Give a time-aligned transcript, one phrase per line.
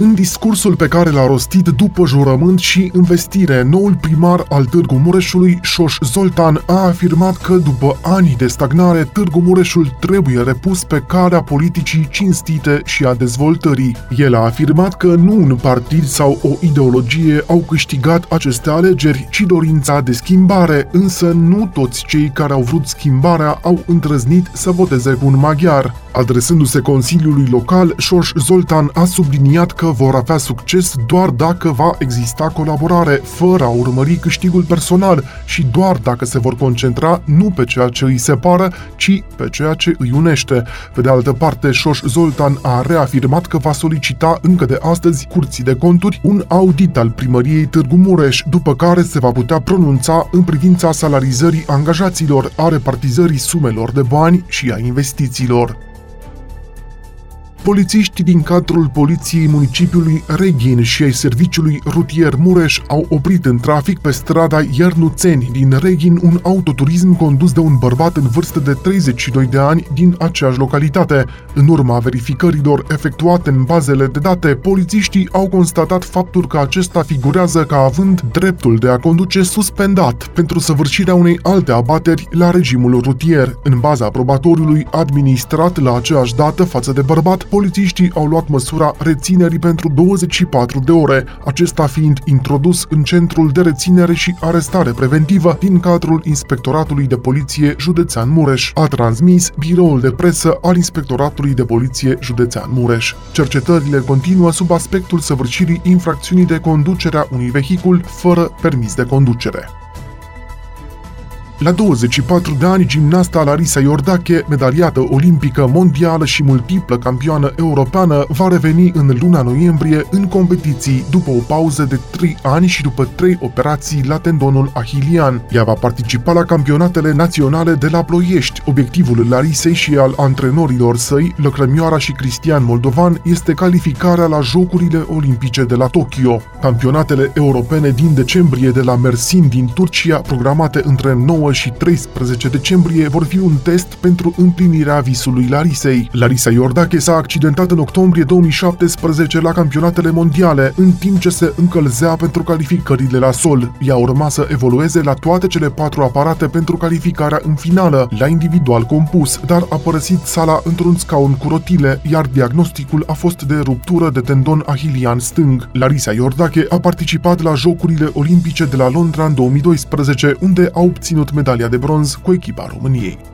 [0.00, 5.58] În discursul pe care l-a rostit după jurământ și investire, noul primar al Târgu Mureșului,
[5.62, 11.42] Șoș Zoltan, a afirmat că după ani de stagnare, Târgu Mureșul trebuie repus pe calea
[11.42, 13.96] politicii cinstite și a dezvoltării.
[14.16, 19.40] El a afirmat că nu un partid sau o ideologie au câștigat aceste alegeri, ci
[19.40, 25.12] dorința de schimbare, însă nu toți cei care au vrut schimbarea au îndrăznit să voteze
[25.12, 25.94] cu un maghiar.
[26.12, 32.48] Adresându-se Consiliului Local, Șoș Zoltan a subliniat că vor avea succes doar dacă va exista
[32.48, 37.88] colaborare, fără a urmări câștigul personal și doar dacă se vor concentra nu pe ceea
[37.88, 40.64] ce îi separă, ci pe ceea ce îi unește.
[40.94, 45.64] Pe de altă parte, Șoș Zoltan a reafirmat că va solicita încă de astăzi Curții
[45.64, 50.42] de Conturi un audit al primăriei Târgu Mureș, după care se va putea pronunța în
[50.42, 55.76] privința salarizării angajaților, a repartizării sumelor de bani și a investițiilor.
[57.68, 63.98] Polițiști din cadrul Poliției Municipiului Reghin și ai Serviciului Rutier Mureș au oprit în trafic
[63.98, 69.46] pe strada Iernuțeni din Reghin un autoturism condus de un bărbat în vârstă de 32
[69.46, 71.24] de ani din aceeași localitate.
[71.54, 77.64] În urma verificărilor efectuate în bazele de date, polițiștii au constatat faptul că acesta figurează
[77.64, 83.58] ca având dreptul de a conduce suspendat pentru săvârșirea unei alte abateri la regimul rutier.
[83.62, 89.58] În baza probatoriului administrat la aceeași dată față de bărbat, polițiștii au luat măsura reținerii
[89.58, 95.80] pentru 24 de ore, acesta fiind introdus în centrul de reținere și arestare preventivă din
[95.80, 102.16] cadrul Inspectoratului de Poliție Județean Mureș, a transmis biroul de presă al Inspectoratului de Poliție
[102.20, 103.14] Județean Mureș.
[103.32, 109.68] Cercetările continuă sub aspectul săvârșirii infracțiunii de conducere a unui vehicul fără permis de conducere.
[111.58, 118.48] La 24 de ani, gimnasta Larisa Iordache, medaliată olimpică, mondială și multiplă campioană europeană, va
[118.48, 123.38] reveni în luna noiembrie în competiții după o pauză de 3 ani și după 3
[123.40, 125.42] operații la tendonul ahilian.
[125.50, 128.62] Ea va participa la campionatele naționale de la Ploiești.
[128.64, 135.64] Obiectivul Larisei și al antrenorilor săi, Lăcrămioara și Cristian Moldovan, este calificarea la Jocurile Olimpice
[135.64, 136.40] de la Tokyo.
[136.60, 142.48] Campionatele europene din decembrie de la Mersin din Turcia, programate între 9 9 și 13
[142.48, 146.08] decembrie vor fi un test pentru împlinirea visului Larisei.
[146.12, 152.16] Larisa Iordache s-a accidentat în octombrie 2017 la campionatele mondiale, în timp ce se încălzea
[152.16, 153.72] pentru calificările la sol.
[153.80, 158.82] Ea urma să evolueze la toate cele patru aparate pentru calificarea în finală, la individual
[158.82, 164.10] compus, dar a părăsit sala într-un scaun cu rotile, iar diagnosticul a fost de ruptură
[164.10, 165.68] de tendon ahilian stâng.
[165.72, 171.32] Larisa Iordache a participat la Jocurile Olimpice de la Londra în 2012, unde a obținut
[171.38, 173.27] medalia de bronz cu echipa României.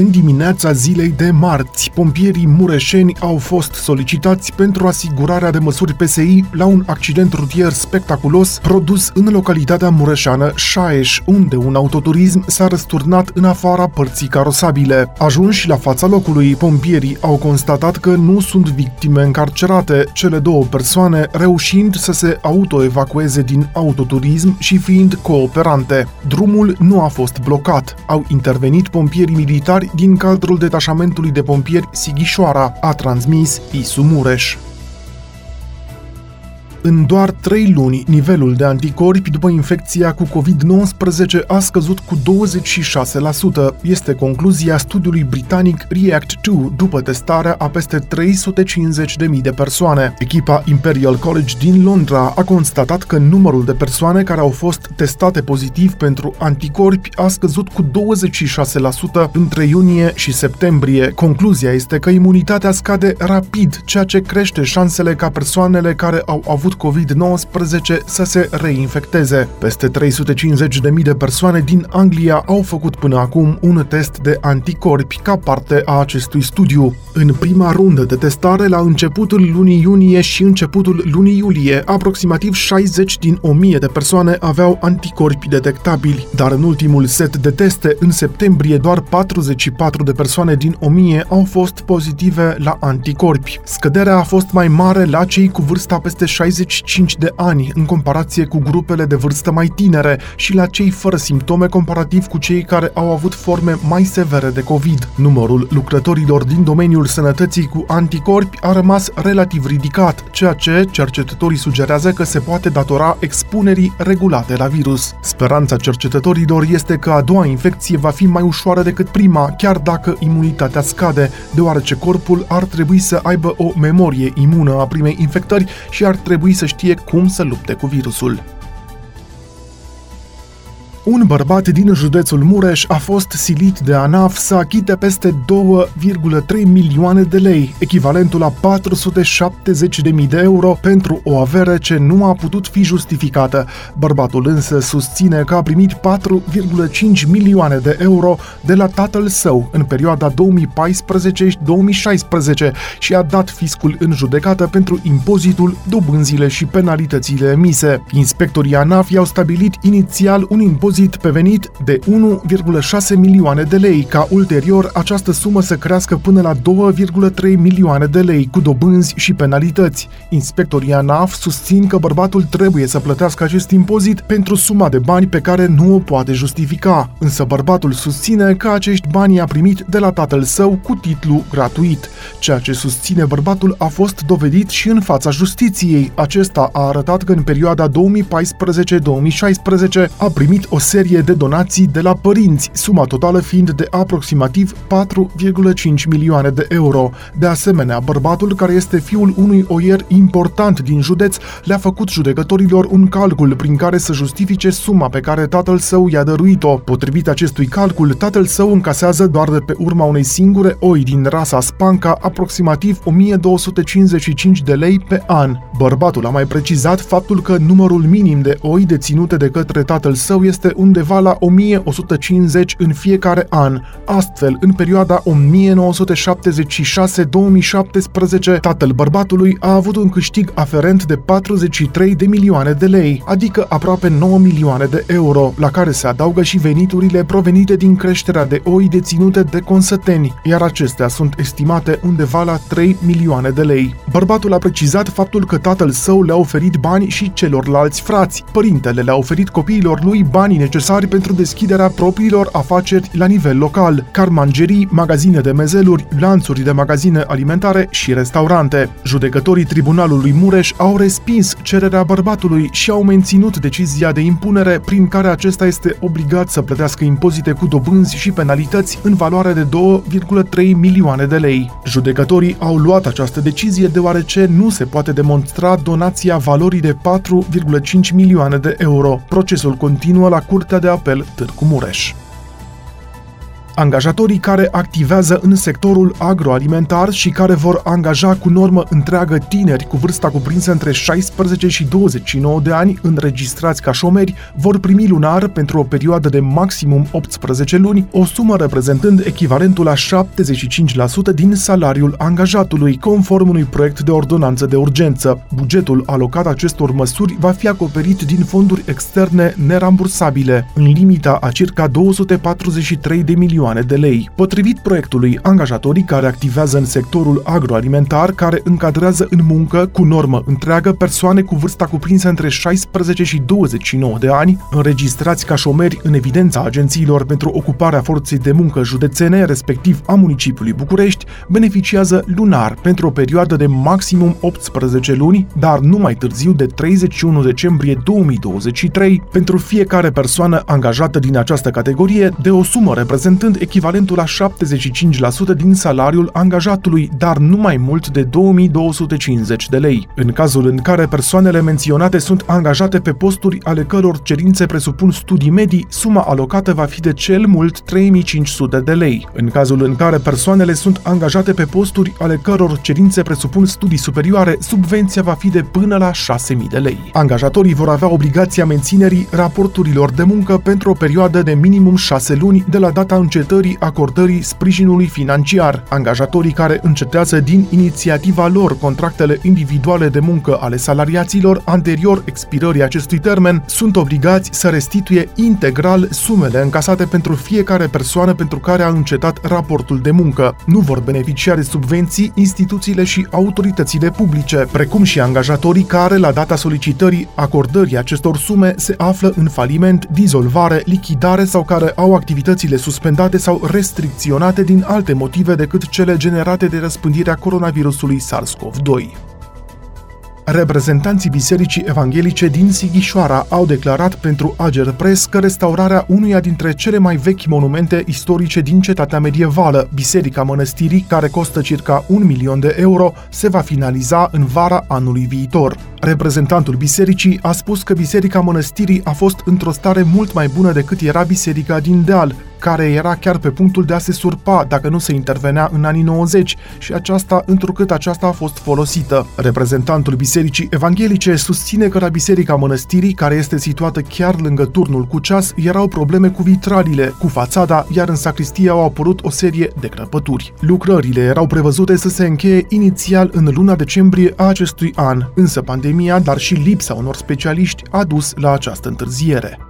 [0.00, 6.44] În dimineața zilei de marți, pompierii mureșeni au fost solicitați pentru asigurarea de măsuri PSI
[6.50, 13.30] la un accident rutier spectaculos produs în localitatea mureșeană Șaeș, unde un autoturism s-a răsturnat
[13.34, 15.12] în afara părții carosabile.
[15.18, 21.26] Ajunși la fața locului, pompierii au constatat că nu sunt victime încarcerate, cele două persoane
[21.32, 26.06] reușind să se autoevacueze din autoturism și fiind cooperante.
[26.28, 27.94] Drumul nu a fost blocat.
[28.06, 34.56] Au intervenit pompierii militari din cadrul detașamentului de pompieri Sighișoara, a transmis Isu Mureș.
[36.82, 43.74] În doar 3 luni, nivelul de anticorpi după infecția cu COVID-19 a scăzut cu 26%,
[43.82, 50.14] este concluzia studiului britanic REACT-2 după testarea a peste 350.000 de persoane.
[50.18, 55.42] Echipa Imperial College din Londra a constatat că numărul de persoane care au fost testate
[55.42, 57.86] pozitiv pentru anticorpi a scăzut cu 26%
[59.32, 61.10] între iunie și septembrie.
[61.10, 66.69] Concluzia este că imunitatea scade rapid, ceea ce crește șansele ca persoanele care au avut
[66.70, 69.48] avut COVID-19 să se reinfecteze.
[69.58, 75.36] Peste 350.000 de persoane din Anglia au făcut până acum un test de anticorpi ca
[75.36, 76.94] parte a acestui studiu.
[77.14, 83.18] În prima rundă de testare, la începutul lunii iunie și începutul lunii iulie, aproximativ 60
[83.18, 88.76] din 1000 de persoane aveau anticorpi detectabili, dar în ultimul set de teste, în septembrie,
[88.76, 93.60] doar 44 de persoane din 1000 au fost pozitive la anticorpi.
[93.64, 97.84] Scăderea a fost mai mare la cei cu vârsta peste 60 65 de ani în
[97.84, 102.62] comparație cu grupele de vârstă mai tinere și la cei fără simptome comparativ cu cei
[102.62, 105.08] care au avut forme mai severe de COVID.
[105.14, 112.10] Numărul lucrătorilor din domeniul sănătății cu anticorpi a rămas relativ ridicat, ceea ce cercetătorii sugerează
[112.12, 115.14] că se poate datora expunerii regulate la virus.
[115.22, 120.16] Speranța cercetătorilor este că a doua infecție va fi mai ușoară decât prima, chiar dacă
[120.18, 126.04] imunitatea scade, deoarece corpul ar trebui să aibă o memorie imună a primei infectări și
[126.04, 128.42] ar trebui să știe cum să lupte cu virusul.
[131.04, 135.36] Un bărbat din județul Mureș a fost silit de ANAF să achite peste 2,3
[136.64, 138.52] milioane de lei, echivalentul la
[140.12, 143.66] 470.000 de euro pentru o avere ce nu a putut fi justificată.
[143.98, 145.98] Bărbatul însă susține că a primit 4,5
[147.28, 150.34] milioane de euro de la tatăl său în perioada 2014-2016
[152.98, 158.02] și a dat fiscul în judecată pentru impozitul, dobânzile și penalitățile emise.
[158.12, 164.02] Inspectorii ANAF i-au stabilit inițial un impozit impozit pe venit de 1,6 milioane de lei,
[164.02, 166.60] ca ulterior această sumă să crească până la 2,3
[167.56, 170.08] milioane de lei cu dobânzi și penalități.
[170.28, 175.40] Inspectorii ANAF susțin că bărbatul trebuie să plătească acest impozit pentru suma de bani pe
[175.40, 180.12] care nu o poate justifica, însă bărbatul susține că acești bani i-a primit de la
[180.12, 182.08] tatăl său cu titlu gratuit.
[182.38, 186.12] Ceea ce susține bărbatul a fost dovedit și în fața justiției.
[186.14, 187.92] Acesta a arătat că în perioada 2014-2016
[190.16, 196.04] a primit o serie de donații de la părinți, suma totală fiind de aproximativ 4,5
[196.08, 197.10] milioane de euro.
[197.38, 203.06] De asemenea, bărbatul care este fiul unui oier important din județ le-a făcut judecătorilor un
[203.06, 206.76] calcul prin care să justifice suma pe care tatăl său i-a dăruit-o.
[206.76, 211.60] Potrivit acestui calcul, tatăl său încasează doar de pe urma unei singure oi din rasa
[211.60, 215.56] Spanca aproximativ 1255 de lei pe an.
[215.78, 220.44] Bărbatul a mai precizat faptul că numărul minim de oi deținute de către tatăl său
[220.44, 223.80] este undeva la 1150 în fiecare an.
[224.04, 225.22] Astfel, în perioada
[228.56, 233.66] 1976-2017, tatăl bărbatului a avut un câștig aferent de 43 de milioane de lei, adică
[233.68, 238.60] aproape 9 milioane de euro, la care se adaugă și veniturile provenite din creșterea de
[238.64, 243.94] oi deținute de consăteni, iar acestea sunt estimate undeva la 3 milioane de lei.
[244.10, 248.44] Bărbatul a precizat faptul că tatăl său le-a oferit bani și celorlalți frați.
[248.52, 254.88] Părintele le-a oferit copiilor lui banii necesari pentru deschiderea propriilor afaceri la nivel local, carmangerii,
[254.90, 258.90] magazine de mezeluri, lanțuri de magazine alimentare și restaurante.
[259.04, 265.28] Judecătorii Tribunalului Mureș au respins cererea bărbatului și au menținut decizia de impunere prin care
[265.28, 271.24] acesta este obligat să plătească impozite cu dobânzi și penalități în valoare de 2,3 milioane
[271.24, 271.70] de lei.
[271.84, 276.98] Judecătorii au luat această decizie deoarece nu se poate demonstra donația valorii de 4,5
[278.14, 279.20] milioane de euro.
[279.28, 282.14] Procesul continuă la Curtea de Apel Târgu Mureș.
[283.74, 289.96] Angajatorii care activează în sectorul agroalimentar și care vor angaja cu normă întreagă tineri cu
[289.96, 295.78] vârsta cuprinsă între 16 și 29 de ani înregistrați ca șomeri vor primi lunar pentru
[295.78, 302.98] o perioadă de maximum 18 luni o sumă reprezentând echivalentul la 75% din salariul angajatului,
[302.98, 305.46] conform unui proiect de ordonanță de urgență.
[305.54, 311.86] Bugetul alocat acestor măsuri va fi acoperit din fonduri externe nerambursabile, în limita a circa
[311.86, 314.30] 243 de milioane milioane de lei.
[314.34, 320.92] Potrivit proiectului, angajatorii care activează în sectorul agroalimentar, care încadrează în muncă cu normă întreagă
[320.92, 326.62] persoane cu vârsta cuprinsă între 16 și 29 de ani, înregistrați ca șomeri în evidența
[326.62, 333.10] agențiilor pentru ocuparea forței de muncă județene, respectiv a municipiului București, beneficiază lunar pentru o
[333.10, 340.10] perioadă de maximum 18 luni, dar nu mai târziu de 31 decembrie 2023 pentru fiecare
[340.10, 344.48] persoană angajată din această categorie de o sumă reprezentând echivalentul la
[345.52, 350.08] 75% din salariul angajatului, dar nu mai mult de 2250 de lei.
[350.14, 355.50] În cazul în care persoanele menționate sunt angajate pe posturi ale căror cerințe presupun studii
[355.50, 359.28] medii, suma alocată va fi de cel mult 3500 de lei.
[359.32, 364.56] În cazul în care persoanele sunt angajate pe posturi ale căror cerințe presupun studii superioare,
[364.60, 367.10] subvenția va fi de până la 6000 de lei.
[367.12, 372.64] Angajatorii vor avea obligația menținerii raporturilor de muncă pentru o perioadă de minimum 6 luni
[372.70, 375.82] de la data încetării încetării acordării sprijinului financiar.
[375.88, 383.18] Angajatorii care încetează din inițiativa lor contractele individuale de muncă ale salariaților anterior expirării acestui
[383.18, 389.38] termen sunt obligați să restituie integral sumele încasate pentru fiecare persoană pentru care a încetat
[389.42, 390.56] raportul de muncă.
[390.66, 396.56] Nu vor beneficia de subvenții instituțiile și autoritățile publice, precum și angajatorii care, la data
[396.56, 403.29] solicitării acordării acestor sume, se află în faliment, dizolvare, lichidare sau care au activitățile suspendate
[403.36, 409.30] sau restricționate din alte motive decât cele generate de răspândirea coronavirusului SARS-CoV-2.
[410.52, 416.98] Reprezentanții Bisericii Evanghelice din Sighișoara au declarat pentru Ager Press că restaurarea unuia dintre cele
[416.98, 422.76] mai vechi monumente istorice din cetatea medievală, Biserica Mănăstirii, care costă circa un milion de
[422.78, 425.76] euro, se va finaliza în vara anului viitor.
[426.00, 431.00] Reprezentantul bisericii a spus că Biserica Mănăstirii a fost într-o stare mult mai bună decât
[431.00, 434.98] era biserica din deal, care era chiar pe punctul de a se surpa dacă nu
[434.98, 439.26] se intervenea în anii 90 și aceasta întrucât aceasta a fost folosită.
[439.36, 445.18] Reprezentantul Bisericii Evanghelice susține că la Biserica Mănăstirii, care este situată chiar lângă turnul cu
[445.18, 449.86] ceas, erau probleme cu vitralile, cu fațada, iar în sacristie au apărut o serie de
[449.86, 450.54] crăpături.
[450.60, 456.18] Lucrările erau prevăzute să se încheie inițial în luna decembrie a acestui an, însă pandemia,
[456.18, 459.69] dar și lipsa unor specialiști a dus la această întârziere.